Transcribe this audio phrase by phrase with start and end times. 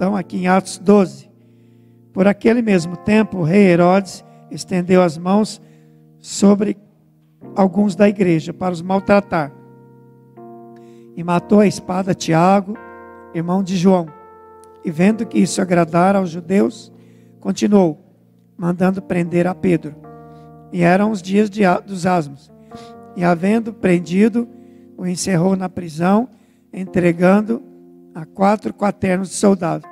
[0.00, 1.28] Então, aqui em Atos 12.
[2.10, 5.60] Por aquele mesmo tempo, o rei Herodes estendeu as mãos
[6.18, 6.78] sobre
[7.54, 9.52] alguns da igreja para os maltratar.
[11.14, 12.78] E matou a espada Tiago,
[13.34, 14.06] irmão de João.
[14.82, 16.90] E vendo que isso agradara aos judeus,
[17.38, 18.02] continuou,
[18.56, 19.94] mandando prender a Pedro.
[20.72, 22.50] E eram os dias de, dos asmos.
[23.14, 24.48] E havendo prendido,
[24.96, 26.26] o encerrou na prisão,
[26.72, 27.62] entregando
[28.14, 29.86] a quatro quaternos de soldado,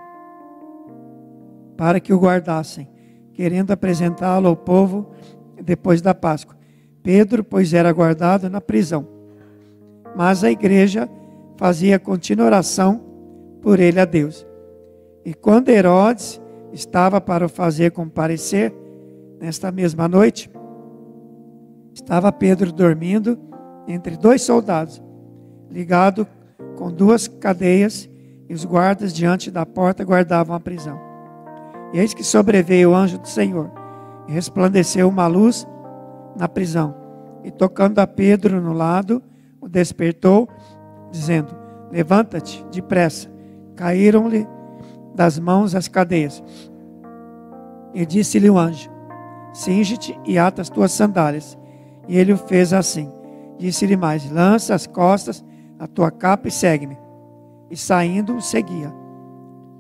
[1.77, 2.89] para que o guardassem,
[3.33, 5.11] querendo apresentá-lo ao povo
[5.63, 6.57] depois da Páscoa.
[7.03, 9.07] Pedro, pois, era guardado na prisão.
[10.17, 11.09] Mas a igreja
[11.57, 13.01] fazia contínua oração
[13.63, 14.47] por ele a Deus.
[15.25, 16.41] E quando Herodes
[16.73, 18.75] estava para o fazer comparecer,
[19.41, 20.51] nesta mesma noite,
[21.95, 23.39] estava Pedro dormindo
[23.87, 25.03] entre dois soldados,
[25.71, 26.27] ligado
[26.77, 28.09] com duas cadeias,
[28.49, 30.99] e os guardas diante da porta guardavam a prisão.
[31.93, 33.71] E eis que sobreveio o anjo do Senhor,
[34.27, 35.67] e resplandeceu uma luz
[36.37, 36.95] na prisão.
[37.45, 39.23] E tocando a Pedro no lado,
[39.61, 40.49] o despertou,
[41.11, 41.55] dizendo:
[41.91, 43.29] Levanta-te depressa.
[43.77, 44.47] Caíram-lhe
[45.15, 46.43] das mãos as cadeias.
[47.95, 48.91] E disse-lhe o anjo:
[49.53, 51.59] Singe-te e ata as tuas sandálias.
[52.07, 53.11] E ele o fez assim.
[53.57, 55.45] Disse-lhe mais: Lança as costas
[55.79, 56.99] a tua capa e segue-me.
[57.71, 58.93] E saindo, o seguia.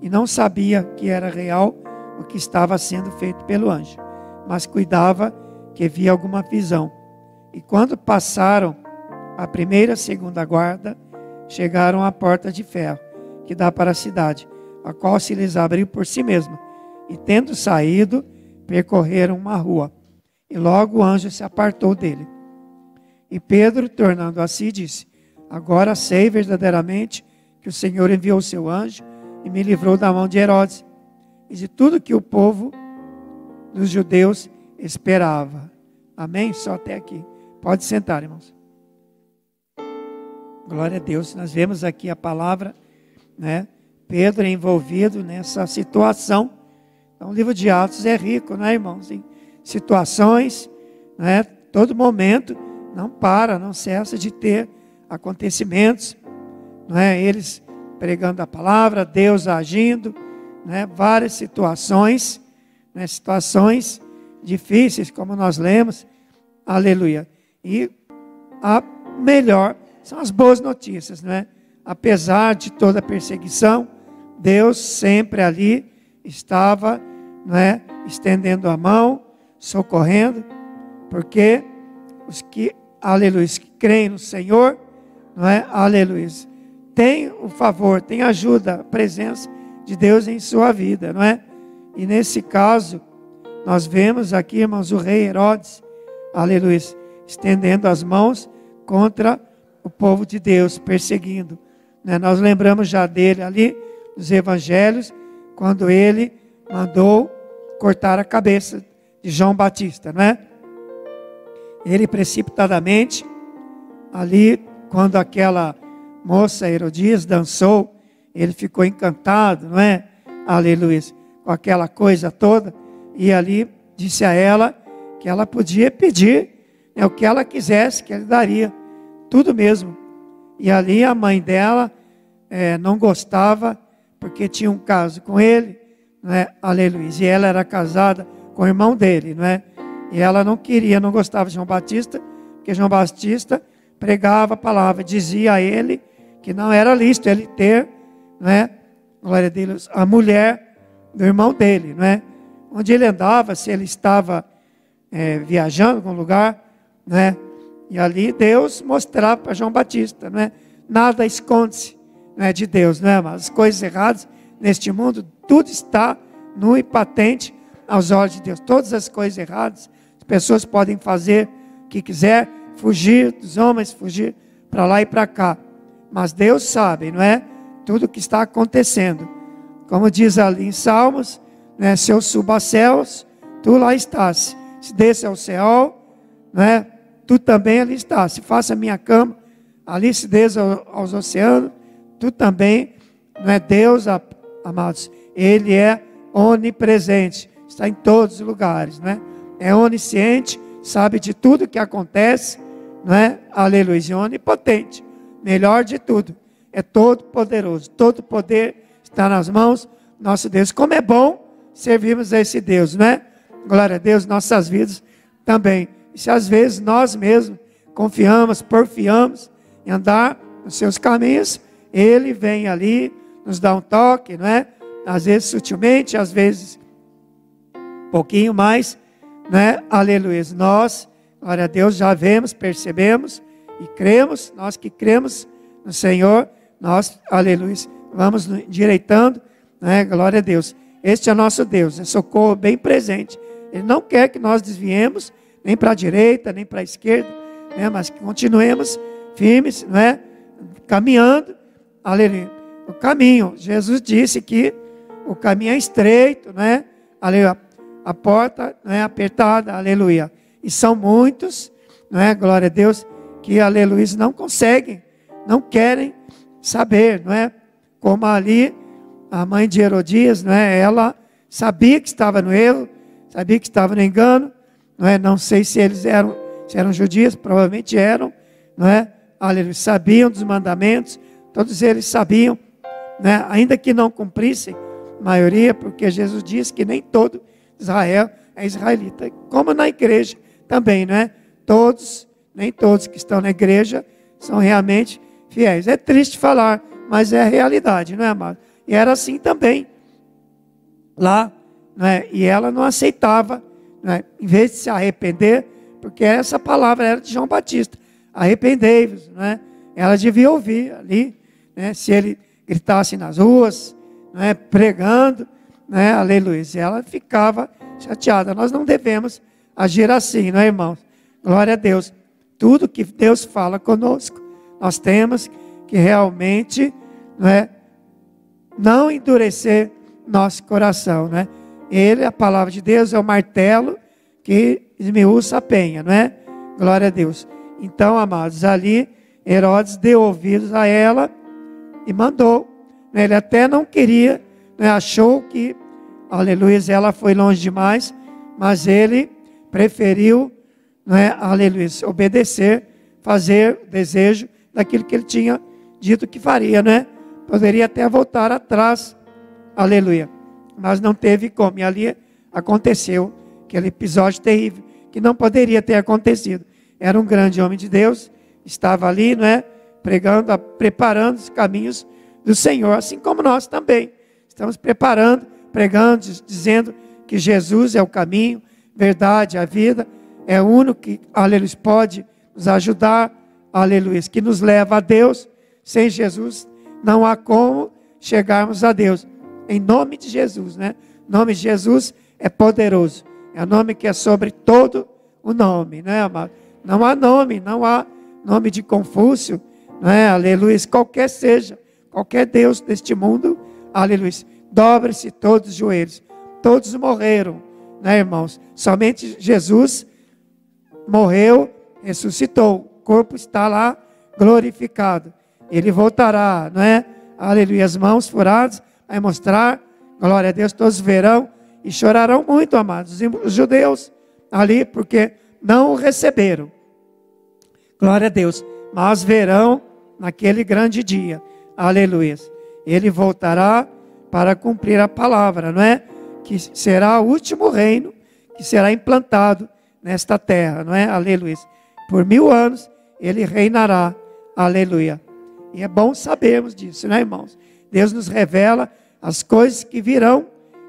[0.01, 1.75] E não sabia que era real
[2.21, 3.97] o que estava sendo feito pelo anjo,
[4.47, 5.33] mas cuidava
[5.75, 6.91] que via alguma visão.
[7.53, 8.77] E quando passaram
[9.37, 10.97] a primeira e segunda guarda,
[11.49, 12.99] chegaram à porta de ferro,
[13.47, 14.49] que dá para a cidade,
[14.85, 16.59] a qual se lhes abriu por si mesma.
[17.09, 18.25] E tendo saído,
[18.67, 19.91] percorreram uma rua.
[20.51, 22.27] E logo o anjo se apartou dele.
[23.31, 25.07] E Pedro, tornando a si, disse:
[25.51, 27.25] Agora sei verdadeiramente
[27.61, 29.03] que o Senhor enviou o seu anjo
[29.45, 30.85] e me livrou da mão de Herodes
[31.49, 32.71] e de tudo que o povo
[33.73, 35.71] dos judeus esperava.
[36.17, 36.53] Amém?
[36.53, 37.25] Só até aqui.
[37.61, 38.55] Pode sentar, irmãos.
[40.69, 41.35] Glória a Deus.
[41.35, 42.75] Nós vemos aqui a palavra,
[43.39, 43.67] né?
[44.07, 46.51] Pedro é envolvido nessa situação.
[47.17, 49.11] Então, o livro de Atos é rico, né, irmãos?
[49.11, 49.25] Em
[49.65, 50.69] situações,
[51.19, 51.43] né?
[51.43, 52.57] Todo momento
[52.95, 54.69] não para, não cessa de ter
[55.09, 56.17] acontecimentos,
[56.89, 57.21] não é?
[57.21, 57.63] Eles
[57.99, 60.15] pregando a palavra, Deus agindo,
[60.65, 60.87] né?
[60.87, 62.41] Várias situações,
[62.95, 63.07] né?
[63.07, 64.01] Situações
[64.43, 66.07] difíceis, como nós lemos,
[66.65, 67.29] aleluia.
[67.65, 67.91] E
[68.63, 68.83] a
[69.19, 71.47] melhor são as boas notícias, né?
[71.85, 73.89] Apesar de toda a perseguição,
[74.39, 75.93] Deus sempre ali
[76.25, 77.01] estava,
[77.45, 77.83] né?
[78.07, 79.23] Estendendo a mão,
[79.59, 80.45] socorrendo,
[81.11, 81.65] porque
[82.27, 84.79] os que, aleluia, os que creem no Senhor,
[85.39, 85.65] não é?
[85.71, 86.27] Aleluia.
[86.97, 89.49] Tem o favor, tem ajuda, a presença
[89.85, 91.41] de Deus em sua vida, não é?
[91.97, 93.01] E nesse caso,
[93.65, 95.81] nós vemos aqui, irmãos, o rei Herodes,
[96.35, 96.81] aleluia,
[97.25, 98.51] estendendo as mãos
[98.85, 99.41] contra
[99.85, 101.57] o povo de Deus, perseguindo.
[102.05, 102.19] Né?
[102.19, 103.77] Nós lembramos já dele ali,
[104.17, 105.15] nos evangelhos,
[105.55, 106.33] quando ele
[106.69, 107.31] mandou
[107.79, 108.85] cortar a cabeça
[109.23, 110.39] de João Batista, não é?
[111.87, 113.25] Ele precipitadamente,
[114.13, 115.75] ali quando aquela
[116.25, 117.95] moça Herodias dançou,
[118.35, 120.05] ele ficou encantado, não é?
[120.47, 121.01] Aleluia.
[121.45, 122.75] Com aquela coisa toda.
[123.15, 124.75] E ali disse a ela
[125.21, 128.73] que ela podia pedir né, o que ela quisesse, que ele daria.
[129.31, 129.97] Tudo mesmo.
[130.59, 131.91] E ali a mãe dela
[132.51, 133.79] é, não gostava,
[134.19, 135.79] porque tinha um caso com ele,
[136.23, 136.49] não é?
[136.63, 137.11] Aleluia.
[137.21, 139.63] E ela era casada com o irmão dele, não é?
[140.11, 142.21] E ela não queria, não gostava de João Batista,
[142.57, 143.63] porque João Batista
[143.99, 146.01] pregava a palavra, dizia a ele
[146.43, 147.89] que não era lícito ele ter,
[148.41, 148.71] não é?
[149.23, 150.77] Glória a Deus, a mulher
[151.15, 152.23] do irmão dele, não é?
[152.71, 154.45] Onde ele andava, se ele estava
[155.11, 156.65] é, viajando em algum lugar,
[157.07, 157.37] não é?
[157.91, 160.53] E ali Deus mostrava para João Batista, não é?
[160.89, 161.99] Nada esconde-se,
[162.37, 163.21] não é de Deus, não é?
[163.21, 164.29] Mas as coisas erradas
[164.61, 166.17] neste mundo, tudo está
[166.57, 167.55] nu e patente
[167.87, 168.61] aos olhos de Deus.
[168.61, 171.49] Todas as coisas erradas, as pessoas podem fazer
[171.85, 174.35] o que quiser, fugir dos homens, fugir
[174.71, 175.59] para lá e para cá.
[176.11, 177.43] Mas Deus sabe, não é?
[177.85, 179.29] Tudo o que está acontecendo.
[179.89, 181.41] Como diz ali em Salmos,
[181.79, 181.97] né?
[181.97, 183.27] se eu subo aos céus,
[183.63, 184.57] tu lá estás.
[184.81, 185.97] Se desce ao céu,
[186.53, 186.87] não é?
[187.27, 188.33] tu também ali estás.
[188.33, 189.37] Se faça a minha cama,
[189.87, 191.71] ali se desce aos oceanos,
[192.19, 192.95] tu também,
[193.39, 194.07] não é Deus,
[194.65, 196.03] amados, Ele é
[196.33, 199.21] onipresente, está em todos os lugares, não é?
[199.61, 202.59] É onisciente, sabe de tudo que acontece,
[203.05, 203.39] não é?
[203.51, 204.17] Aleluia.
[204.17, 205.05] Onipotente.
[205.43, 206.37] Melhor de tudo.
[206.73, 207.91] É todo poderoso.
[207.91, 209.89] Todo poder está nas mãos
[210.21, 210.73] nosso Deus.
[210.73, 213.23] Como é bom servirmos a esse Deus, não é?
[213.67, 215.03] Glória a Deus, nossas vidas
[215.45, 215.89] também.
[216.15, 217.59] E se às vezes nós mesmos
[217.95, 219.51] confiamos, porfiamos
[219.87, 221.61] em andar nos seus caminhos,
[221.93, 223.13] Ele vem ali,
[223.45, 224.67] nos dá um toque, não é?
[225.07, 226.79] Às vezes sutilmente, às vezes
[227.75, 228.99] um pouquinho mais,
[229.51, 229.83] né?
[229.89, 230.43] Aleluia.
[230.55, 231.09] Nós,
[231.41, 233.43] glória a Deus, já vemos, percebemos
[233.81, 235.49] e cremos, nós que cremos
[235.85, 236.49] no Senhor,
[236.81, 237.75] nós, aleluia,
[238.13, 239.41] vamos endireitando,
[239.81, 240.05] né?
[240.05, 240.75] Glória a Deus.
[241.03, 243.39] Este é nosso Deus, é socorro bem presente.
[243.73, 245.33] Ele não quer que nós desviemos
[245.65, 247.29] nem para a direita, nem para a esquerda,
[247.77, 247.89] né?
[247.89, 248.99] mas que continuemos
[249.37, 250.19] firmes, não é?
[250.87, 251.55] caminhando,
[252.03, 252.51] aleluia,
[252.87, 253.55] o caminho.
[253.57, 254.75] Jesus disse que
[255.27, 256.85] o caminho é estreito, não é?
[257.21, 257.57] Aleluia.
[258.05, 260.33] A porta não é apertada, aleluia.
[260.63, 261.73] E são muitos,
[262.11, 262.35] não é?
[262.35, 263.07] Glória a Deus,
[263.43, 265.03] que aleluia não conseguem,
[265.47, 266.15] não querem
[266.61, 267.53] saber, não é?
[268.01, 268.75] Como ali
[269.31, 270.79] a mãe de Herodias, não é?
[270.79, 271.15] Ela
[271.49, 272.89] sabia que estava no erro,
[273.31, 274.53] sabia que estava no engano,
[274.97, 275.19] não é?
[275.19, 278.33] Não sei se eles eram, se eram judias, provavelmente eram,
[278.77, 279.13] não é?
[279.41, 281.19] Aleluia, sabiam dos mandamentos,
[281.53, 282.59] todos eles sabiam,
[283.21, 283.45] né?
[283.49, 284.75] Ainda que não cumprissem,
[285.21, 287.41] a maioria, porque Jesus disse que nem todo
[287.79, 290.37] Israel é israelita, como na igreja
[290.69, 291.31] também, não é?
[291.67, 294.05] Todos, nem todos que estão na igreja
[294.39, 295.89] são realmente fiéis.
[295.89, 298.59] É triste falar, mas é a realidade, não é, amado?
[298.87, 299.87] E era assim também
[301.17, 301.51] lá,
[301.97, 302.27] né?
[302.31, 303.63] e ela não aceitava,
[304.03, 304.23] né?
[304.41, 305.67] em vez de se arrepender,
[306.01, 307.99] porque essa palavra era de João Batista,
[308.33, 309.59] arrependei-vos, né?
[309.97, 311.37] ela devia ouvir ali,
[311.75, 311.93] né?
[311.93, 313.97] se ele gritasse nas ruas,
[314.33, 314.55] né?
[314.55, 315.47] pregando,
[315.89, 316.13] né?
[316.13, 318.55] aleluia, ela ficava chateada.
[318.55, 319.43] Nós não devemos
[319.79, 320.99] agir assim, não é, irmãos?
[321.43, 322.13] Glória a Deus.
[322.59, 324.43] Tudo que Deus fala conosco,
[324.81, 325.49] nós temos
[325.87, 326.93] que realmente
[327.39, 327.71] não é,
[328.77, 329.93] não endurecer
[330.27, 331.47] nosso coração, né?
[331.89, 333.97] Ele, a palavra de Deus, é o martelo
[334.43, 336.35] que esmiuça a penha, não é?
[336.77, 337.47] Glória a Deus.
[337.81, 339.09] Então, amados, ali
[339.47, 341.31] Herodes deu ouvidos a ela
[342.05, 342.69] e mandou.
[343.13, 343.25] Né?
[343.25, 344.43] Ele até não queria,
[344.77, 344.91] né?
[344.91, 345.75] achou que,
[346.29, 348.13] aleluia, ela foi longe demais,
[348.59, 349.38] mas ele
[349.71, 350.53] preferiu,
[351.07, 351.37] né?
[351.39, 352.87] aleluia, obedecer,
[353.23, 355.61] fazer o desejo daquilo que ele tinha
[356.01, 357.07] dito que faria, né?
[357.47, 359.17] Poderia até voltar atrás.
[359.75, 360.29] Aleluia.
[360.77, 361.79] Mas não teve como.
[361.79, 362.17] E ali
[362.53, 363.33] aconteceu
[363.65, 366.65] aquele episódio terrível que não poderia ter acontecido.
[367.01, 368.31] Era um grande homem de Deus,
[368.65, 369.63] estava ali, não é?
[370.03, 372.07] Pregando, preparando os caminhos
[372.45, 374.13] do Senhor, assim como nós também.
[374.49, 376.95] Estamos preparando, pregando, dizendo
[377.27, 378.63] que Jesus é o caminho,
[378.99, 380.09] verdade, a vida,
[380.45, 383.33] é o único que, aleluia, pode nos ajudar,
[383.73, 385.49] aleluia, que nos leva a Deus.
[385.85, 386.69] Sem Jesus
[387.03, 389.25] não há como chegarmos a Deus.
[389.69, 390.97] Em nome de Jesus, né?
[391.29, 393.25] O nome de Jesus é poderoso.
[393.55, 395.07] É o nome que é sobre todo
[395.45, 396.51] o nome, né, amado?
[396.85, 398.05] Não há nome, não há
[398.45, 399.61] nome de Confúcio,
[400.01, 400.29] né?
[400.29, 400.77] Aleluia.
[400.91, 401.79] Qualquer seja,
[402.11, 403.57] qualquer Deus deste mundo,
[403.95, 404.33] aleluia.
[404.73, 406.21] Dobre-se todos os joelhos.
[406.61, 407.63] Todos morreram,
[408.03, 408.61] né, irmãos?
[408.75, 410.07] Somente Jesus
[411.07, 411.71] morreu,
[412.03, 412.77] ressuscitou.
[413.01, 413.97] O corpo está lá
[414.39, 415.33] glorificado.
[415.71, 417.05] Ele voltará, não é?
[417.39, 417.85] Aleluia.
[417.85, 419.81] As mãos furadas, vai mostrar,
[420.21, 421.49] glória a Deus, todos verão
[421.85, 423.21] e chorarão muito, amados.
[423.45, 424.13] Os judeus
[424.51, 426.71] ali, porque não o receberam.
[427.99, 428.65] Glória a Deus.
[428.93, 429.83] Mas verão
[430.19, 431.43] naquele grande dia.
[431.77, 432.37] Aleluia.
[432.87, 433.87] Ele voltará
[434.31, 436.03] para cumprir a palavra, não é?
[436.49, 438.15] Que será o último reino
[438.57, 439.69] que será implantado
[440.03, 441.05] nesta terra, não é?
[441.05, 441.55] Aleluia.
[442.09, 442.91] Por mil anos
[443.21, 444.15] ele reinará.
[444.57, 445.21] Aleluia.
[445.75, 447.59] E é bom sabermos disso, né, irmãos?
[447.93, 448.91] Deus nos revela
[449.21, 450.47] as coisas que virão,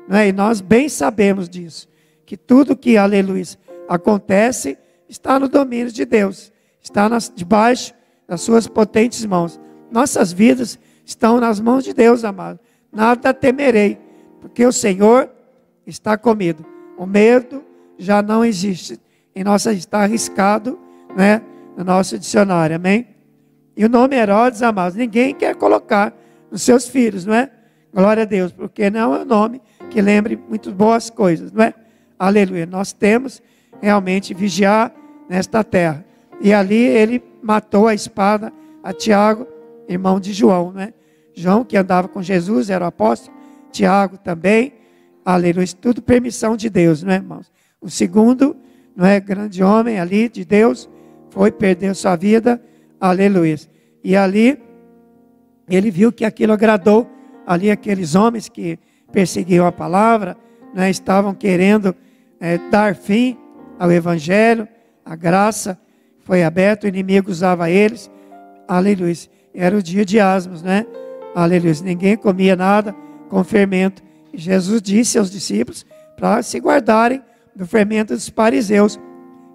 [0.07, 0.29] né?
[0.29, 1.89] e nós bem sabemos disso.
[2.25, 3.43] Que tudo que, aleluia,
[3.89, 4.77] acontece
[5.09, 7.93] está no domínio de Deus, está nas, debaixo
[8.25, 9.59] das suas potentes mãos.
[9.91, 12.61] Nossas vidas estão nas mãos de Deus, amado.
[12.89, 13.99] Nada temerei,
[14.39, 15.29] porque o Senhor
[15.89, 16.65] está comigo.
[16.97, 17.63] O medo
[17.97, 18.99] já não existe.
[19.35, 20.79] Em nossa está arriscado,
[21.15, 21.41] né,
[21.77, 22.75] no nosso dicionário.
[22.75, 23.07] Amém?
[23.75, 26.13] E o nome Herodes, amados, ninguém quer colocar
[26.51, 27.49] nos seus filhos, não é?
[27.93, 31.73] Glória a Deus, porque não é um nome que lembre muito boas coisas, não é?
[32.17, 32.65] Aleluia.
[32.65, 33.41] Nós temos
[33.81, 34.93] realmente vigiar
[35.29, 36.05] nesta terra.
[36.41, 38.51] E ali ele matou a espada
[38.83, 39.47] a Tiago,
[39.87, 40.93] irmão de João, não é?
[41.33, 43.35] João que andava com Jesus, era o apóstolo,
[43.71, 44.73] Tiago também.
[45.25, 45.67] Aleluia.
[45.79, 47.51] Tudo permissão de Deus, não é, irmãos?
[47.81, 48.55] O segundo,
[48.95, 50.89] não é, grande homem ali de Deus,
[51.29, 52.61] foi perder sua vida
[52.99, 53.55] Aleluia.
[54.03, 54.59] E ali
[55.69, 57.09] ele viu que aquilo agradou
[57.47, 58.77] ali aqueles homens que
[59.11, 60.35] perseguiam a palavra,
[60.73, 61.95] né, estavam querendo
[62.39, 63.37] é, dar fim
[63.79, 64.67] ao evangelho,
[65.05, 65.79] a graça
[66.19, 68.11] foi aberta, o inimigo usava eles.
[68.67, 69.15] Aleluia.
[69.53, 70.85] Era o dia de asmos, né?
[71.33, 71.73] Aleluia.
[71.81, 72.93] Ninguém comia nada
[73.29, 74.03] com fermento.
[74.33, 75.85] Jesus disse aos discípulos
[76.17, 77.21] para se guardarem
[77.55, 78.99] do fermento dos fariseus.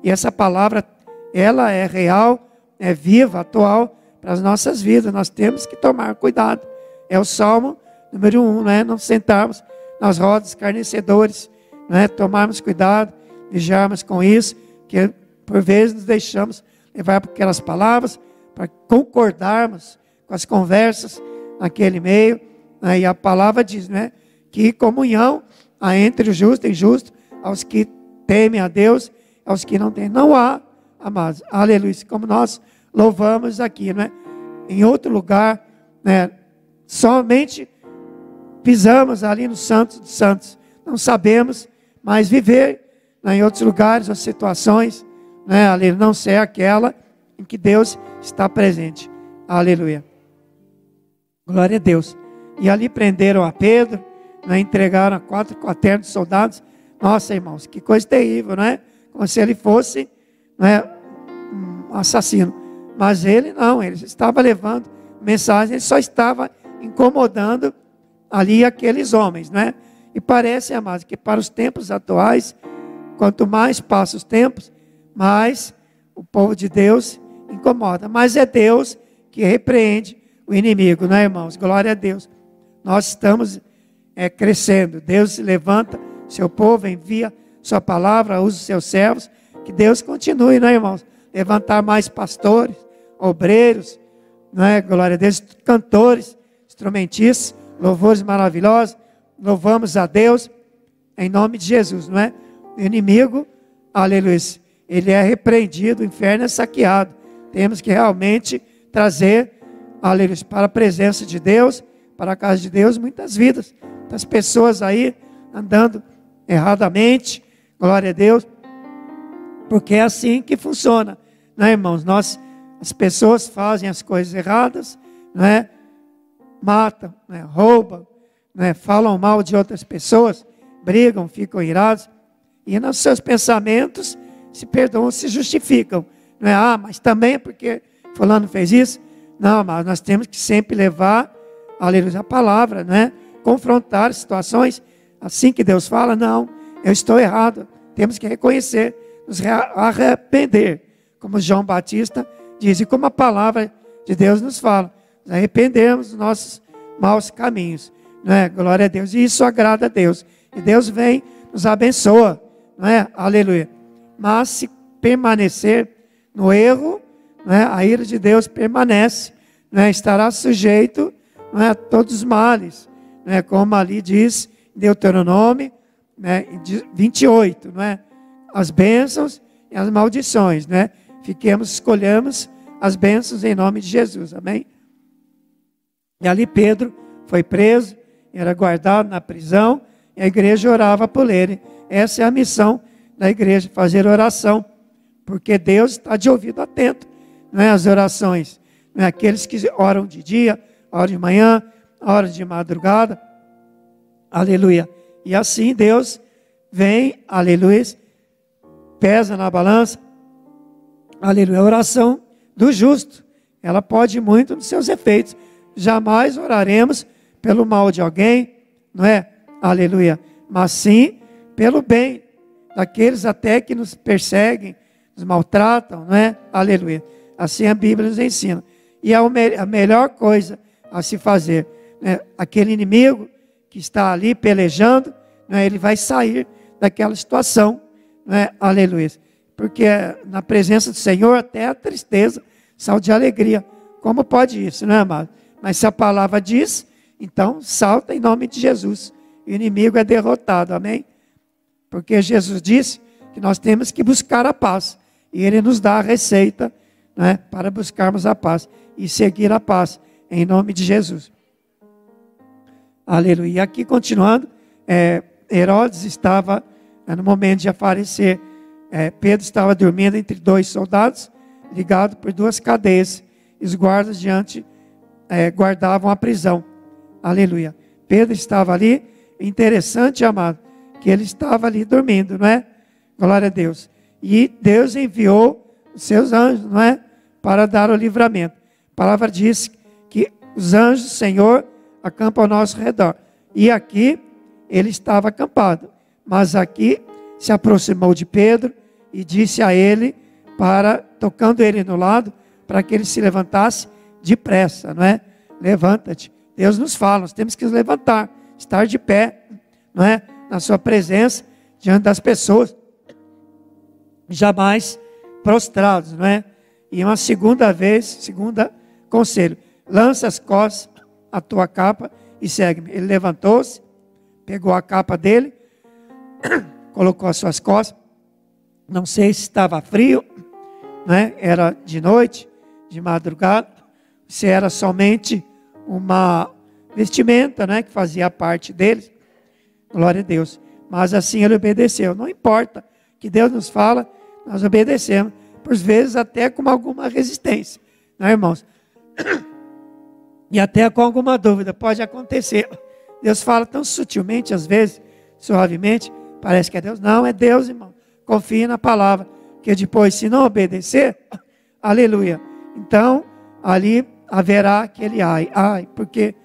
[0.02, 0.84] E essa palavra,
[1.32, 5.12] ela é real, é viva, atual para as nossas vidas.
[5.12, 6.66] Nós temos que tomar cuidado.
[7.08, 7.78] É o Salmo
[8.12, 8.84] número um, né?
[8.84, 9.62] Não sentarmos
[10.00, 11.50] nas rodas escarnecedores,
[11.88, 12.06] né?
[12.06, 13.12] Tomarmos cuidado,
[13.50, 14.54] vigiarmos com isso,
[14.88, 15.12] que
[15.44, 16.64] por vezes nos deixamos
[16.94, 18.20] levar por aquelas palavras,
[18.54, 21.20] para concordarmos com as conversas
[21.60, 22.40] naquele meio.
[22.80, 23.00] Né?
[23.00, 24.12] E a palavra diz, né?
[24.54, 25.42] Que comunhão
[25.80, 27.88] há entre o justo e injusto, aos que
[28.25, 29.11] temem a Deus,
[29.44, 30.08] aos que não temem.
[30.08, 30.62] Não há,
[31.00, 32.61] amados, aleluia, como nós
[32.94, 34.12] louvamos aqui, né?
[34.68, 35.66] Em outro lugar,
[36.04, 36.30] né?
[36.87, 37.68] Somente
[38.62, 40.56] pisamos ali no Santos dos Santos.
[40.87, 41.68] Não sabemos
[42.00, 42.80] mais viver
[43.25, 45.04] né, em outros lugares ou situações,
[45.49, 45.68] né?
[45.68, 46.94] Ali não ser aquela
[47.37, 49.11] em que Deus está presente.
[49.49, 50.04] Aleluia.
[51.44, 52.16] Glória a Deus.
[52.61, 54.13] E ali prenderam a Pedro,
[54.46, 56.62] né, entregaram a quatro quaternos soldados.
[57.00, 58.80] Nossa, irmãos, que coisa terrível, não é?
[59.12, 60.08] Como se ele fosse
[60.58, 60.82] né,
[61.90, 62.54] um assassino.
[62.96, 64.88] Mas ele não, ele estava levando
[65.20, 67.74] mensagem, ele só estava incomodando
[68.30, 69.74] ali aqueles homens, né?
[70.14, 72.54] E parece, amados, que para os tempos atuais,
[73.16, 74.72] quanto mais passa os tempos,
[75.14, 75.74] mais
[76.14, 77.20] o povo de Deus
[77.50, 78.08] incomoda.
[78.08, 78.96] Mas é Deus
[79.30, 81.56] que repreende o inimigo, não é, irmãos?
[81.56, 82.28] Glória a Deus.
[82.84, 83.60] Nós estamos
[84.16, 85.00] é, crescendo.
[85.00, 89.30] Deus se levanta, seu povo envia sua palavra, usa os seus servos.
[89.64, 91.04] Que Deus continue, não é, irmãos?
[91.33, 92.76] Levantar mais pastores,
[93.18, 93.99] obreiros,
[94.52, 94.80] não é?
[94.80, 98.97] Glória a Deus, cantores, instrumentistas, louvores maravilhosos.
[99.42, 100.50] Louvamos a Deus
[101.16, 102.33] em nome de Jesus, não é?
[102.76, 103.47] O inimigo,
[103.92, 104.38] aleluia,
[104.88, 107.14] ele é repreendido, o inferno é saqueado.
[107.52, 108.61] Temos que realmente
[108.92, 109.52] trazer,
[110.02, 111.83] aleluia, para a presença de Deus,
[112.16, 113.75] para a casa de Deus, muitas vidas.
[114.00, 115.14] Muitas pessoas aí
[115.52, 116.02] andando
[116.47, 117.42] erradamente,
[117.78, 118.47] glória a Deus,
[119.68, 121.16] porque é assim que funciona,
[121.56, 122.04] né, irmãos?
[122.04, 122.38] Nós
[122.80, 124.99] as pessoas fazem as coisas erradas,
[125.35, 125.71] né?
[126.61, 127.40] matam, né?
[127.40, 128.06] roubam,
[128.54, 128.75] né?
[128.75, 130.47] falam mal de outras pessoas,
[130.83, 132.11] brigam, ficam irados,
[132.66, 134.18] e nos seus pensamentos
[134.52, 136.04] se perdoam, se justificam.
[136.38, 137.83] Não é, ah, mas também é porque
[138.14, 139.00] fulano fez isso.
[139.38, 141.33] Não, mas nós temos que sempre levar,
[141.78, 143.12] aleluia, a palavra, né?
[143.42, 144.82] Confrontar situações
[145.20, 146.48] assim que Deus fala, não,
[146.84, 147.66] eu estou errado.
[147.94, 148.94] Temos que reconhecer,
[149.26, 149.40] nos
[149.74, 150.82] arrepender,
[151.18, 152.26] como João Batista
[152.58, 153.72] diz, e como a palavra
[154.06, 154.92] de Deus nos fala,
[155.24, 156.62] nos arrependemos dos nossos
[157.00, 158.48] maus caminhos, não é?
[158.48, 162.42] Glória a Deus, e isso agrada a Deus, e Deus vem, nos abençoa,
[162.76, 163.08] não é?
[163.14, 163.68] Aleluia.
[164.18, 165.88] Mas se permanecer
[166.34, 167.00] no erro,
[167.46, 167.62] é?
[167.62, 169.32] a ira de Deus permanece,
[169.72, 169.90] é?
[169.90, 171.12] estará sujeito
[171.62, 171.70] é?
[171.70, 172.88] a todos os males,
[173.26, 173.42] é?
[173.42, 175.73] como ali diz Deuteronômio
[176.16, 176.46] né?
[176.94, 178.00] 28, não é?
[178.54, 180.90] as bênçãos e as maldições, né?
[181.25, 182.49] Fiquemos, escolhemos
[182.80, 184.32] as bênçãos em nome de Jesus.
[184.32, 184.66] Amém?
[186.23, 186.94] E ali Pedro
[187.26, 187.96] foi preso,
[188.32, 189.82] era guardado na prisão,
[190.16, 191.61] e a igreja orava por ele.
[191.90, 192.80] Essa é a missão
[193.18, 194.64] da igreja, fazer oração,
[195.25, 197.08] porque Deus está de ouvido atento,
[197.52, 197.70] não é?
[197.70, 198.61] As orações,
[198.94, 199.08] não é?
[199.08, 200.62] Aqueles que oram de dia,
[200.94, 201.60] oram de manhã,
[202.00, 203.20] oram de madrugada,
[204.30, 204.88] aleluia.
[205.24, 206.20] E assim Deus
[206.70, 207.82] vem, aleluia,
[209.00, 209.98] pesa na balança,
[211.20, 211.58] aleluia.
[211.58, 212.20] A oração
[212.56, 213.24] do justo,
[213.60, 215.36] ela pode muito nos seus efeitos.
[215.74, 217.04] Jamais oraremos
[217.42, 218.54] pelo mal de alguém,
[218.94, 219.28] não é?
[219.60, 220.20] Aleluia.
[220.48, 221.18] Mas sim
[221.56, 222.22] pelo bem
[222.76, 224.76] daqueles até que nos perseguem,
[225.16, 226.38] nos maltratam, não é?
[226.52, 227.02] Aleluia.
[227.36, 228.62] Assim a Bíblia nos ensina.
[229.02, 230.56] E é a melhor coisa
[230.94, 231.66] a se fazer.
[232.00, 232.20] Né?
[232.38, 233.28] Aquele inimigo
[233.68, 235.12] que está ali pelejando,
[235.48, 235.66] né?
[235.66, 236.46] ele vai sair
[236.80, 237.80] daquela situação,
[238.24, 238.50] né?
[238.60, 239.10] aleluia.
[239.56, 239.86] Porque
[240.24, 242.40] na presença do Senhor até a tristeza
[242.78, 243.64] salta de alegria.
[244.00, 245.28] Como pode isso, não é, amado?
[245.60, 246.86] Mas se a palavra diz,
[247.18, 249.12] então salta em nome de Jesus.
[249.44, 251.04] O inimigo é derrotado, amém?
[251.90, 253.00] Porque Jesus disse
[253.32, 254.96] que nós temos que buscar a paz.
[255.32, 256.72] E Ele nos dá a receita
[257.16, 260.00] né, para buscarmos a paz e seguir a paz,
[260.34, 261.32] em nome de Jesus.
[263.06, 263.62] Aleluia.
[263.62, 264.48] Aqui continuando,
[264.86, 266.62] é, Herodes estava
[267.06, 268.40] é, no momento de aparecer.
[268.90, 271.30] É, Pedro estava dormindo entre dois soldados,
[271.74, 273.22] ligado por duas cadeias.
[273.60, 274.64] E os guardas diante
[275.28, 276.64] é, guardavam a prisão.
[277.22, 277.74] Aleluia.
[278.06, 280.58] Pedro estava ali Interessante, amado,
[281.00, 282.64] que ele estava ali dormindo, não é?
[283.18, 283.90] Glória a Deus.
[284.22, 287.00] E Deus enviou os seus anjos, não é?
[287.42, 288.54] Para dar o livramento.
[288.92, 289.78] A palavra diz que
[290.56, 291.64] os anjos do Senhor
[292.02, 293.16] acampam ao nosso redor.
[293.54, 294.18] E aqui
[294.68, 295.88] ele estava acampado.
[296.25, 297.00] Mas aqui
[297.38, 298.73] se aproximou de Pedro
[299.12, 300.14] e disse a ele
[300.56, 302.32] para tocando ele no lado
[302.66, 303.88] para que ele se levantasse
[304.23, 305.20] depressa, não é?
[305.61, 306.32] Levanta-te.
[306.56, 309.44] Deus nos fala, nós temos que nos levantar, estar de pé,
[309.92, 310.23] não é?
[310.50, 311.44] Na sua presença
[311.78, 312.75] diante das pessoas.
[314.28, 314.99] Jamais
[315.42, 316.44] prostrados, não é?
[316.90, 318.73] E uma segunda vez, segunda
[319.11, 320.94] conselho, lança as costas
[321.34, 322.10] a tua capa
[322.40, 322.92] e segue-me.
[322.92, 323.82] Ele levantou-se,
[324.46, 325.52] pegou a capa dele,
[326.94, 327.98] colocou as suas costas.
[328.88, 330.24] Não sei se estava frio,
[331.04, 331.34] né?
[331.38, 332.48] era de noite,
[332.88, 333.68] de madrugada,
[334.28, 335.44] se era somente
[335.88, 336.50] uma
[336.94, 337.82] vestimenta né?
[337.82, 339.10] que fazia parte deles.
[339.92, 340.60] Glória a Deus.
[340.88, 342.14] Mas assim ele obedeceu.
[342.14, 342.84] Não importa
[343.18, 344.08] que Deus nos fala,
[344.46, 345.32] nós obedecemos.
[345.64, 347.80] Por vezes até com alguma resistência,
[348.18, 348.64] né, irmãos?
[350.54, 352.68] E até com alguma dúvida, pode acontecer.
[353.20, 355.02] Deus fala tão sutilmente, às vezes,
[355.37, 357.00] suavemente, parece que é Deus.
[357.00, 357.92] Não, é Deus, irmão.
[358.25, 359.26] Confie na palavra.
[359.61, 361.18] Que depois, se não obedecer,
[361.82, 362.40] aleluia.
[362.76, 363.25] Então,
[363.64, 366.37] ali haverá aquele ai, ai, porque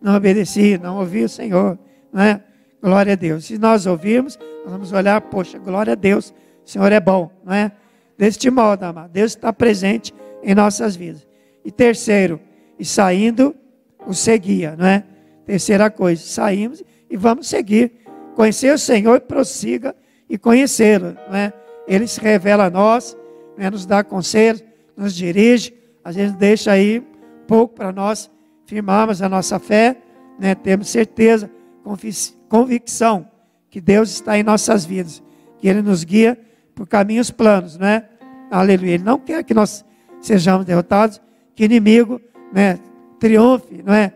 [0.00, 1.78] não obedeci, não ouvi o Senhor,
[2.10, 2.42] né?
[2.82, 3.44] Glória a Deus.
[3.44, 6.32] Se nós ouvirmos, nós vamos olhar, poxa, glória a Deus,
[6.64, 7.70] o Senhor é bom, não é?
[8.16, 11.28] Deste modo, amado, Deus está presente em nossas vidas.
[11.62, 12.40] E terceiro,
[12.78, 13.54] e saindo,
[14.08, 15.04] o seguia, não é?
[15.44, 17.92] Terceira coisa, saímos e vamos seguir.
[18.34, 19.94] Conhecer o Senhor prossiga
[20.28, 21.16] e conhecê-lo.
[21.30, 21.52] Né?
[21.86, 23.16] Ele se revela a nós,
[23.56, 23.68] né?
[23.68, 24.64] nos dá conselhos,
[24.96, 28.30] nos dirige, às vezes deixa aí um pouco para nós
[28.64, 29.96] firmarmos a nossa fé,
[30.38, 30.54] né?
[30.54, 31.50] temos certeza,
[32.48, 33.28] convicção
[33.70, 35.22] que Deus está em nossas vidas,
[35.58, 36.38] que Ele nos guia
[36.74, 38.04] por caminhos planos, né?
[38.50, 38.94] Aleluia.
[38.94, 39.84] Ele não quer que nós
[40.20, 41.20] sejamos derrotados,
[41.54, 42.20] que inimigo,
[42.52, 42.78] né,
[43.18, 44.12] triunfe, não é?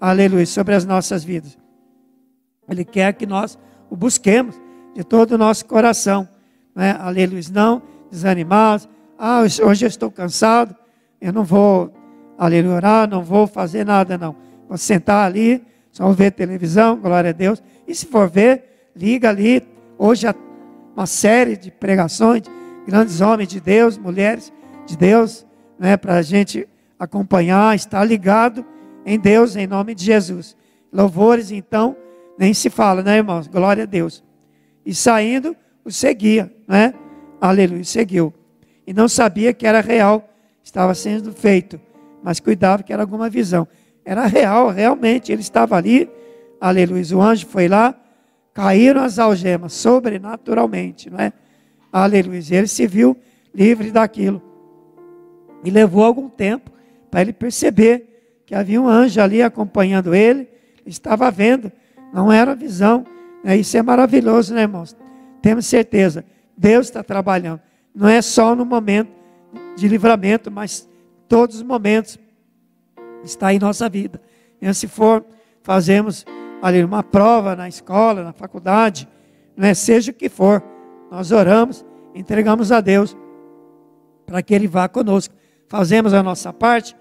[0.00, 1.56] aleluia, sobre as nossas vidas.
[2.68, 4.60] Ele quer que nós o busquemos
[4.94, 6.28] de todo o nosso coração,
[6.74, 6.96] né?
[6.98, 8.88] aleluia, não desanimados.
[9.18, 10.74] Ah, hoje eu estou cansado,
[11.20, 11.92] eu não vou,
[12.36, 14.34] aleluia, orar, não vou fazer nada, não.
[14.68, 17.62] Vou sentar ali, só ver televisão, glória a Deus.
[17.86, 19.62] E se for ver, liga ali.
[19.98, 20.26] Hoje
[20.94, 22.50] uma série de pregações, de
[22.86, 24.52] grandes homens de Deus, mulheres
[24.86, 25.46] de Deus,
[25.78, 28.64] né, para a gente acompanhar, estar ligado
[29.04, 30.56] em Deus, em nome de Jesus.
[30.92, 31.96] Louvores, então,
[32.38, 33.46] nem se fala, né, irmãos?
[33.46, 34.24] Glória a Deus.
[34.84, 36.94] E saindo, o seguia, né?
[37.40, 38.32] Aleluia, seguiu.
[38.86, 40.28] E não sabia que era real,
[40.62, 41.80] estava sendo feito,
[42.22, 43.66] mas cuidava que era alguma visão.
[44.04, 46.08] Era real, realmente, ele estava ali,
[46.60, 47.16] aleluia.
[47.16, 47.94] O anjo foi lá,
[48.54, 51.32] caíram as algemas, sobrenaturalmente, não é?
[51.92, 52.40] Aleluia.
[52.50, 53.16] Ele se viu
[53.54, 54.42] livre daquilo.
[55.64, 56.70] E levou algum tempo
[57.16, 60.46] para ele perceber que havia um anjo ali acompanhando ele,
[60.84, 61.72] estava vendo,
[62.12, 63.06] não era visão.
[63.42, 63.56] Né?
[63.56, 64.94] Isso é maravilhoso, né, irmãos?
[65.40, 67.62] Temos certeza, Deus está trabalhando.
[67.94, 69.08] Não é só no momento
[69.74, 70.86] de livramento, mas
[71.26, 72.18] todos os momentos
[73.24, 74.20] está em nossa vida.
[74.60, 75.24] E se for,
[75.62, 76.22] fazemos
[76.60, 79.08] ali uma prova na escola, na faculdade,
[79.56, 79.72] não é?
[79.72, 80.62] seja o que for,
[81.10, 81.82] nós oramos,
[82.14, 83.16] entregamos a Deus
[84.26, 85.34] para que Ele vá conosco.
[85.66, 86.94] Fazemos a nossa parte,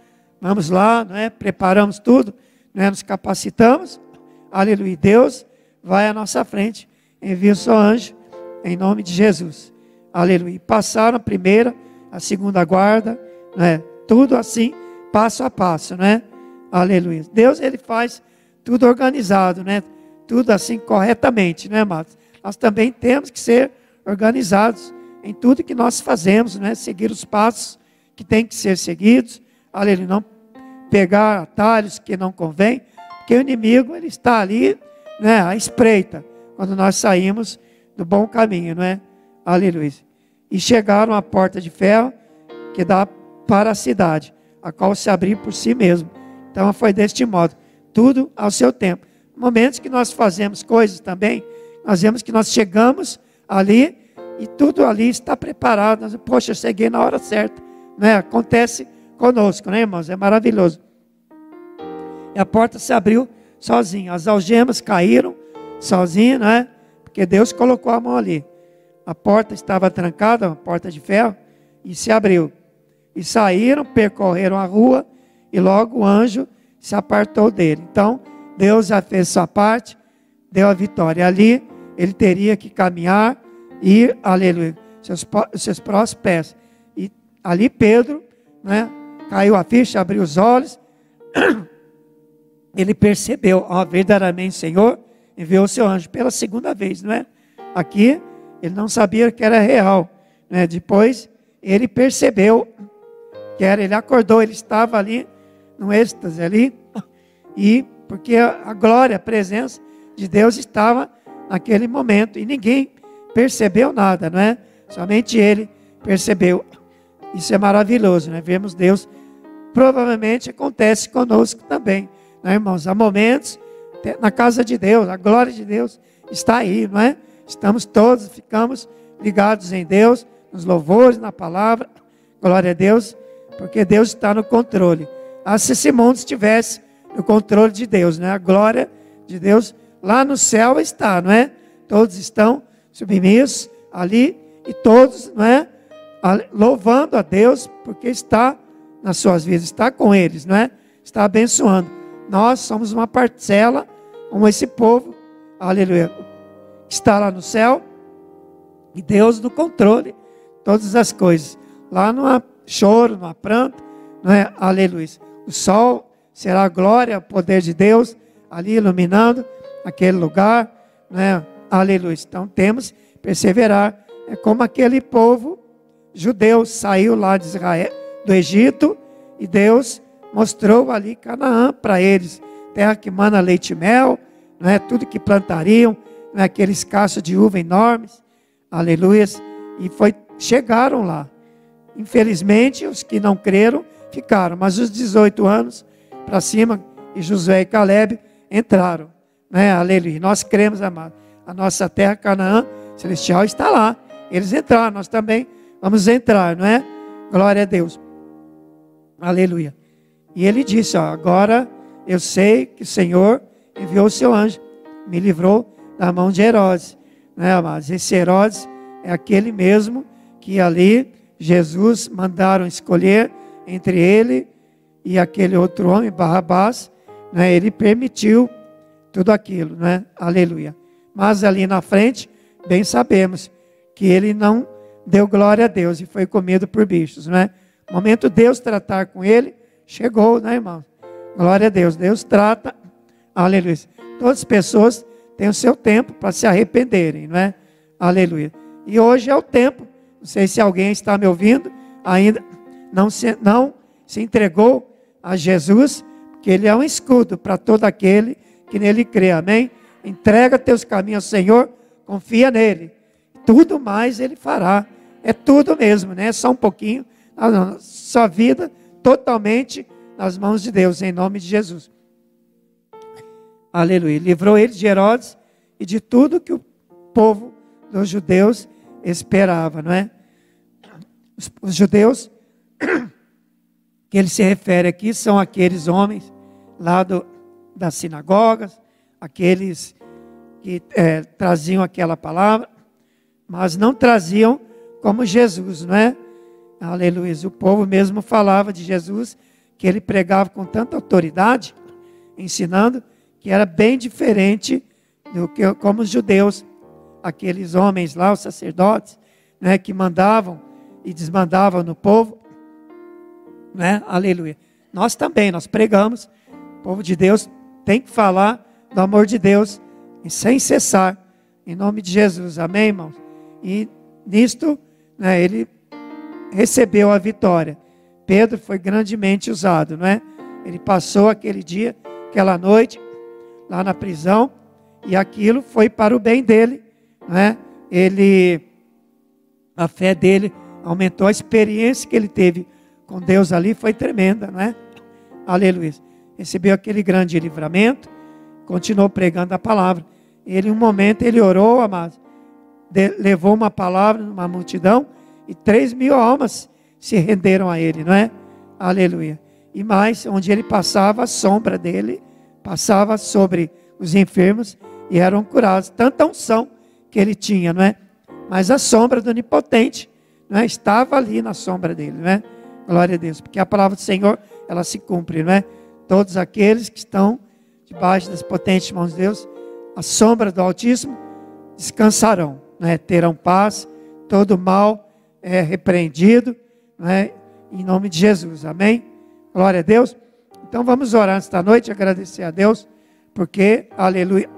[0.47, 1.31] Vamos lá, né?
[1.31, 2.31] preparamos tudo,
[2.71, 2.87] né?
[2.87, 3.99] nos capacitamos.
[4.51, 4.95] Aleluia.
[4.95, 5.43] Deus
[5.83, 6.87] vai à nossa frente,
[7.19, 8.15] envia o seu anjo,
[8.63, 9.73] em nome de Jesus.
[10.13, 10.59] Aleluia.
[10.59, 11.73] Passaram a primeira,
[12.11, 13.19] a segunda guarda,
[13.57, 13.81] né?
[14.07, 14.71] tudo assim,
[15.11, 16.21] passo a passo, né?
[16.71, 17.25] Aleluia.
[17.33, 18.21] Deus, ele faz
[18.63, 19.81] tudo organizado, né?
[20.27, 22.15] Tudo assim corretamente, né, amados?
[22.43, 23.71] Nós também temos que ser
[24.05, 26.75] organizados em tudo que nós fazemos, né?
[26.75, 27.79] Seguir os passos
[28.15, 29.41] que têm que ser seguidos.
[29.73, 30.07] Aleluia.
[30.07, 30.34] Não
[30.95, 32.81] pegar atalhos que não convém,
[33.17, 34.79] porque o inimigo ele está ali,
[35.19, 36.23] né, à espreita,
[36.55, 37.59] quando nós saímos
[37.97, 39.01] do bom caminho, não é?
[39.45, 39.91] Aleluia.
[40.49, 42.13] E chegaram à porta de ferro
[42.73, 43.05] que dá
[43.45, 46.09] para a cidade, a qual se abriu por si mesmo.
[46.49, 47.57] Então foi deste modo,
[47.91, 49.05] tudo ao seu tempo.
[49.35, 51.43] Momentos que nós fazemos coisas também,
[51.85, 53.97] nós vemos que nós chegamos ali
[54.39, 56.03] e tudo ali está preparado.
[56.03, 57.61] Nós, Poxa, cheguei na hora certa.
[57.97, 58.15] Né?
[58.15, 60.09] Acontece conosco, né, irmãos?
[60.09, 60.79] É maravilhoso.
[62.33, 63.27] E a porta se abriu
[63.59, 64.13] sozinha.
[64.13, 65.35] As algemas caíram
[65.79, 66.67] sozinha, né?
[67.03, 68.45] Porque Deus colocou a mão ali.
[69.05, 71.35] A porta estava trancada, uma porta de ferro,
[71.83, 72.51] e se abriu.
[73.15, 75.05] E saíram, percorreram a rua,
[75.53, 76.47] e logo o anjo
[76.79, 77.83] se apartou dele.
[77.89, 78.19] Então,
[78.57, 79.97] Deus já fez sua parte,
[80.51, 81.25] deu a vitória.
[81.25, 81.63] Ali
[81.97, 83.41] ele teria que caminhar
[83.81, 86.55] e, aleluia, seus, seus próprios pés.
[86.97, 87.11] E
[87.43, 88.23] ali Pedro,
[88.63, 88.89] né,
[89.29, 90.79] caiu a ficha, abriu os olhos,
[92.75, 94.99] ele percebeu, ó, verdadeiramente Senhor
[95.37, 97.25] enviou o seu anjo pela segunda vez, não é?
[97.73, 98.21] Aqui
[98.61, 100.09] ele não sabia que era real,
[100.49, 100.65] né?
[100.65, 101.29] Depois
[101.61, 102.67] ele percebeu
[103.57, 105.27] que era, ele acordou, ele estava ali
[105.77, 106.73] no êxtase ali,
[107.55, 109.81] e porque a glória, a presença
[110.15, 111.09] de Deus estava
[111.49, 112.91] naquele momento e ninguém
[113.33, 114.57] percebeu nada, não é?
[114.87, 115.69] Somente ele
[116.03, 116.63] percebeu.
[117.35, 118.41] Isso é maravilhoso, né?
[118.41, 119.07] Vemos Deus.
[119.73, 122.09] Provavelmente acontece conosco também,
[122.41, 122.87] né, irmãos?
[122.87, 123.59] Há momentos
[124.21, 125.99] na casa de Deus, a glória de Deus
[126.31, 127.17] está aí, não é?
[127.45, 128.87] Estamos todos, ficamos
[129.21, 131.89] ligados em Deus, nos louvores, na palavra.
[132.41, 133.17] Glória a Deus,
[133.57, 135.07] porque Deus está no controle.
[135.43, 136.81] Ah, se esse mundo estivesse
[137.15, 138.31] no controle de Deus, né?
[138.31, 138.89] A glória
[139.27, 141.51] de Deus lá no céu está, não é?
[141.87, 145.67] Todos estão submissos ali e todos, não é?
[146.51, 148.57] Louvando a Deus porque está
[149.03, 150.71] nas suas vidas, está com eles, não é?
[151.03, 151.89] Está abençoando.
[152.27, 153.87] Nós somos uma parcela,
[154.31, 155.13] como esse povo,
[155.59, 156.11] aleluia,
[156.89, 157.81] está lá no céu
[158.95, 160.15] e Deus no controle
[160.63, 161.57] todas as coisas.
[161.91, 163.83] Lá não há choro, não há pranto,
[164.23, 164.51] não é?
[164.57, 165.07] Aleluia.
[165.45, 168.17] O sol será a glória, o poder de Deus
[168.49, 169.45] ali iluminando
[169.85, 170.71] aquele lugar,
[171.09, 171.45] né?
[171.69, 172.17] Aleluia.
[172.27, 174.05] Então temos perseverar.
[174.27, 175.59] É como aquele povo
[176.15, 177.91] judeu saiu lá de Israel,
[178.25, 178.97] do Egito,
[179.37, 180.01] e Deus
[180.33, 182.41] mostrou ali Canaã para eles,
[182.73, 184.17] terra que mana leite e mel,
[184.59, 185.95] não é tudo que plantariam,
[186.33, 188.23] não é aqueles cachos de uva enormes.
[188.71, 189.25] Aleluia.
[189.77, 191.29] E foi chegaram lá.
[191.95, 195.85] Infelizmente, os que não creram ficaram, mas os 18 anos
[196.25, 199.09] para cima, e Josué e Caleb entraram.
[199.49, 199.71] Né?
[199.71, 200.19] Aleluia.
[200.19, 201.13] Nós cremos, amado.
[201.45, 202.65] A nossa terra, Canaã
[202.97, 203.95] celestial, está lá.
[204.31, 205.47] Eles entraram, nós também
[205.85, 206.83] vamos entrar, não é?
[207.31, 207.99] Glória a Deus.
[209.21, 209.75] Aleluia.
[210.35, 211.69] E ele disse: ó, agora
[212.07, 213.39] eu sei que o Senhor
[213.79, 214.59] enviou o seu anjo,
[215.07, 216.97] me livrou da mão de Herodes.
[217.37, 217.91] Né, amados?
[217.91, 218.67] Esse Herodes
[219.03, 220.03] é aquele mesmo
[220.41, 223.31] que ali Jesus mandaram escolher
[223.67, 224.47] entre ele
[225.03, 226.91] e aquele outro homem, Barrabás.
[227.31, 228.49] Né, ele permitiu
[229.11, 230.03] tudo aquilo, né?
[230.15, 230.75] Aleluia.
[231.13, 232.27] Mas ali na frente,
[232.67, 233.51] bem sabemos
[233.93, 234.73] que ele não
[235.05, 237.49] deu glória a Deus e foi comido por bichos, né?
[237.89, 239.53] O momento de Deus tratar com ele
[239.85, 240.83] chegou, né, irmão?
[241.37, 241.95] Glória a Deus.
[241.95, 242.75] Deus trata,
[243.33, 243.75] aleluia.
[244.19, 245.05] Todas as pessoas
[245.37, 247.53] têm o seu tempo para se arrependerem, não é?
[247.99, 248.51] Aleluia.
[248.87, 249.87] E hoje é o tempo.
[250.19, 251.71] Não sei se alguém está me ouvindo,
[252.03, 252.43] ainda
[252.91, 253.73] não se, não
[254.07, 256.03] se entregou a Jesus,
[256.41, 258.37] que ele é um escudo para todo aquele
[258.69, 259.69] que nele crê, amém?
[260.03, 261.69] Entrega teus caminhos ao Senhor,
[262.05, 262.91] confia nele.
[263.45, 264.85] Tudo mais ele fará.
[265.25, 266.31] É tudo mesmo, né?
[266.31, 267.03] Só um pouquinho.
[267.79, 269.85] Sua vida totalmente
[270.15, 271.91] nas mãos de Deus, em nome de Jesus.
[273.73, 274.19] Aleluia.
[274.19, 275.35] Livrou ele de Herodes
[275.79, 276.59] e de tudo que o
[277.11, 277.55] povo
[277.91, 278.69] dos judeus
[279.03, 280.11] esperava, não é?
[281.35, 282.29] Os, os judeus
[284.07, 286.31] que ele se refere aqui são aqueles homens
[286.79, 287.25] lá do,
[287.75, 288.79] das sinagogas,
[289.19, 289.95] aqueles
[290.61, 292.69] que é, traziam aquela palavra,
[293.47, 294.61] mas não traziam
[295.05, 296.17] como Jesus, não é?
[296.81, 297.31] Aleluia.
[297.45, 299.37] O povo mesmo falava de Jesus,
[299.77, 301.75] que ele pregava com tanta autoridade,
[302.35, 303.03] ensinando
[303.39, 304.83] que era bem diferente
[305.31, 306.65] do que como os judeus,
[307.21, 309.19] aqueles homens lá, os sacerdotes,
[309.61, 310.59] né, que mandavam
[311.03, 312.39] e desmandavam no povo,
[313.75, 314.01] né?
[314.07, 314.57] Aleluia.
[314.91, 316.27] Nós também, nós pregamos,
[316.79, 317.47] o povo de Deus
[317.85, 319.79] tem que falar do amor de Deus
[320.27, 321.15] sem cessar,
[321.63, 323.13] em nome de Jesus, amém, irmãos?
[323.61, 323.87] E
[324.25, 324.79] nisto,
[325.17, 325.67] né, ele
[326.51, 327.77] recebeu a vitória.
[328.25, 330.21] Pedro foi grandemente usado, não é?
[330.65, 331.95] Ele passou aquele dia,
[332.29, 332.99] aquela noite,
[333.69, 334.51] lá na prisão,
[335.05, 336.83] e aquilo foi para o bem dele,
[337.27, 337.57] não é?
[337.91, 338.61] Ele,
[339.77, 340.51] a fé dele
[340.83, 342.67] aumentou, a experiência que ele teve
[343.05, 344.75] com Deus ali foi tremenda, não é?
[345.45, 345.93] Aleluia
[346.37, 348.09] recebeu aquele grande livramento,
[348.65, 350.05] continuou pregando a palavra.
[350.45, 352.17] Ele, um momento, ele orou, amado,
[353.17, 355.05] levou uma palavra numa multidão
[355.47, 356.69] e três mil almas
[356.99, 358.31] se renderam a ele, não é?
[358.79, 359.39] Aleluia.
[359.73, 362.21] E mais, onde ele passava, a sombra dele
[362.63, 363.69] passava sobre
[363.99, 364.77] os enfermos
[365.09, 365.89] e eram curados.
[365.89, 366.67] Tanta unção
[367.11, 367.95] que ele tinha, não é?
[368.49, 370.09] Mas a sombra do onipotente
[370.49, 370.65] não é?
[370.65, 372.43] estava ali na sombra dele, não é?
[372.87, 375.63] Glória a Deus, porque a palavra do Senhor, ela se cumpre, não é?
[376.07, 377.39] Todos aqueles que estão
[377.85, 379.47] debaixo das potentes mãos de Deus
[379.95, 381.17] a sombra do Altíssimo
[381.77, 382.97] descansarão, né?
[382.97, 383.87] terão paz,
[384.27, 385.09] todo mal
[385.41, 386.55] é repreendido,
[386.97, 387.31] né?
[387.71, 389.05] em nome de Jesus, amém?
[389.53, 390.15] Glória a Deus.
[390.67, 392.87] Então vamos orar esta noite, agradecer a Deus,
[393.33, 394.49] porque, aleluia,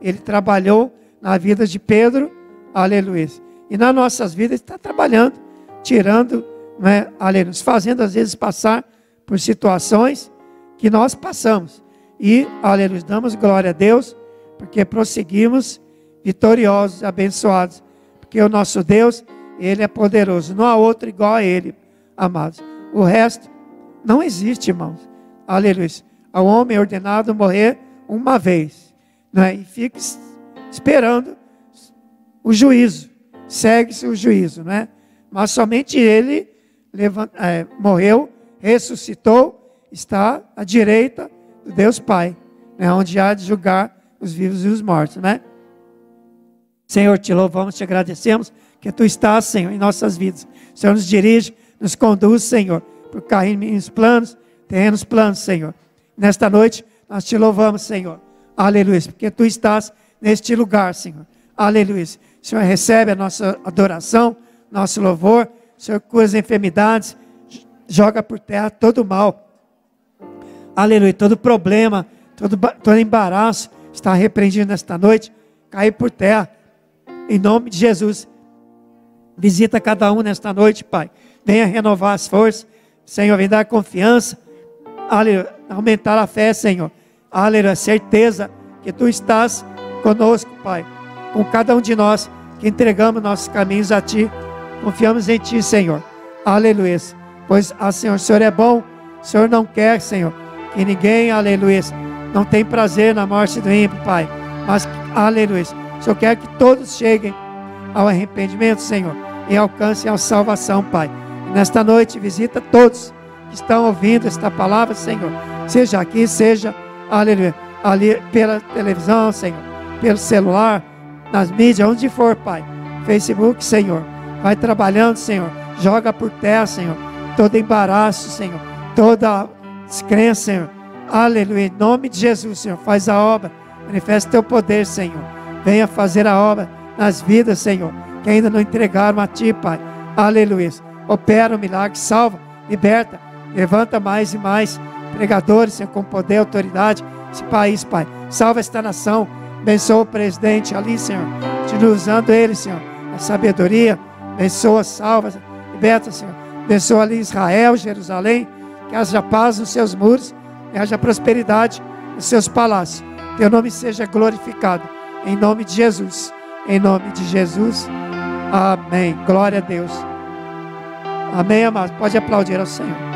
[0.00, 2.30] Ele trabalhou na vida de Pedro,
[2.72, 3.28] aleluia,
[3.68, 5.34] e nas nossas vidas está trabalhando,
[5.82, 6.44] tirando,
[6.78, 8.84] né, aleluia, nos fazendo às vezes passar
[9.26, 10.32] por situações
[10.78, 11.84] que nós passamos.
[12.18, 14.16] E, aleluia, damos glória a Deus,
[14.58, 15.80] porque prosseguimos
[16.24, 17.82] vitoriosos, abençoados,
[18.20, 19.24] porque o nosso Deus,
[19.58, 21.74] Ele é poderoso, não há outro igual a Ele,
[22.16, 22.60] amados.
[22.92, 23.48] O resto
[24.04, 25.08] não existe, irmãos.
[25.46, 25.88] Aleluia.
[26.32, 27.78] Ao homem é ordenado morrer
[28.08, 28.94] uma vez,
[29.32, 29.54] né?
[29.54, 29.98] e fica
[30.70, 31.36] esperando
[32.42, 33.10] o juízo,
[33.48, 34.88] segue-se o juízo, né?
[35.30, 36.48] Mas somente Ele
[36.92, 41.30] levant, é, morreu, ressuscitou, está à direita
[41.64, 42.36] do Deus Pai,
[42.78, 42.92] né?
[42.92, 45.40] onde há de julgar os vivos e os mortos, né?
[46.90, 50.44] Senhor, te louvamos, te agradecemos que tu estás, Senhor, em nossas vidas.
[50.74, 52.80] Senhor nos dirige, nos conduz, Senhor,
[53.12, 55.72] por caminhos planos, terrenos planos, Senhor.
[56.16, 58.20] Nesta noite, nós te louvamos, Senhor.
[58.56, 61.24] Aleluia, porque tu estás neste lugar, Senhor.
[61.56, 62.06] Aleluia.
[62.42, 64.36] Senhor recebe a nossa adoração,
[64.68, 65.48] nosso louvor.
[65.78, 67.16] Senhor cura as enfermidades,
[67.86, 69.48] joga por terra todo mal.
[70.74, 71.14] Aleluia.
[71.14, 75.32] Todo problema, todo, todo embaraço está repreendido nesta noite.
[75.70, 76.50] Cair por terra.
[77.30, 78.28] Em nome de Jesus.
[79.38, 81.08] Visita cada um nesta noite, Pai.
[81.44, 82.66] Venha renovar as forças.
[83.06, 84.36] Senhor, vem dar confiança.
[85.08, 85.54] Aleluia.
[85.68, 86.90] Aumentar a fé, Senhor.
[87.30, 87.76] Aleluia.
[87.76, 88.50] Certeza
[88.82, 89.64] que Tu estás
[90.02, 90.84] conosco, Pai.
[91.32, 94.28] Com cada um de nós que entregamos nossos caminhos a Ti.
[94.82, 96.02] Confiamos em Ti, Senhor.
[96.44, 96.98] Aleluia.
[97.46, 98.82] Pois, ah, Senhor, o Senhor é bom.
[99.22, 100.32] O Senhor não quer, Senhor,
[100.74, 101.80] que ninguém, aleluia,
[102.34, 104.28] não tem prazer na morte do ímpio, Pai.
[104.66, 105.64] Mas, aleluia,
[106.00, 107.34] o Senhor quer que todos cheguem
[107.94, 109.14] ao arrependimento, Senhor,
[109.48, 111.10] e alcancem a salvação, Pai.
[111.52, 113.12] Nesta noite, visita todos
[113.48, 115.30] que estão ouvindo esta palavra, Senhor.
[115.68, 116.74] Seja aqui, seja,
[117.10, 119.58] aleluia, ali pela televisão, Senhor,
[120.00, 120.82] pelo celular,
[121.32, 122.64] nas mídias, onde for, Pai.
[123.04, 124.02] Facebook, Senhor.
[124.42, 125.50] Vai trabalhando, Senhor.
[125.80, 126.96] Joga por terra, Senhor.
[127.36, 128.60] Todo embaraço, Senhor.
[128.96, 129.48] Toda
[129.86, 130.70] descrença, Senhor.
[131.10, 131.66] Aleluia.
[131.66, 132.78] Em nome de Jesus, Senhor.
[132.78, 133.50] Faz a obra.
[133.86, 135.39] Manifesta teu poder, Senhor.
[135.64, 137.92] Venha fazer a obra nas vidas, Senhor.
[138.22, 139.80] Que ainda não entregaram a Ti, Pai.
[140.16, 140.70] Aleluia.
[141.08, 143.18] Opera o milagre, salva, liberta.
[143.54, 144.80] Levanta mais e mais
[145.16, 147.04] pregadores, Senhor, com poder e autoridade.
[147.32, 148.06] Esse país, Pai.
[148.28, 149.26] Salva esta nação
[149.60, 151.26] Abençoa o presidente ali, Senhor.
[151.62, 152.80] Continua usando ele, Senhor.
[153.14, 153.98] A sabedoria.
[154.32, 155.32] Abençoa, salva,
[155.72, 156.34] liberta, Senhor.
[156.64, 158.48] Abençoa ali Israel, Jerusalém.
[158.88, 160.34] Que haja paz nos seus muros.
[160.72, 161.82] Que haja prosperidade
[162.14, 163.04] nos seus palácios.
[163.36, 164.82] Teu nome seja glorificado.
[165.24, 166.32] Em nome de Jesus.
[166.66, 167.88] Em nome de Jesus.
[168.52, 169.16] Amém.
[169.26, 169.92] Glória a Deus.
[171.32, 171.96] Amém, amados.
[171.96, 173.09] Pode aplaudir ao Senhor.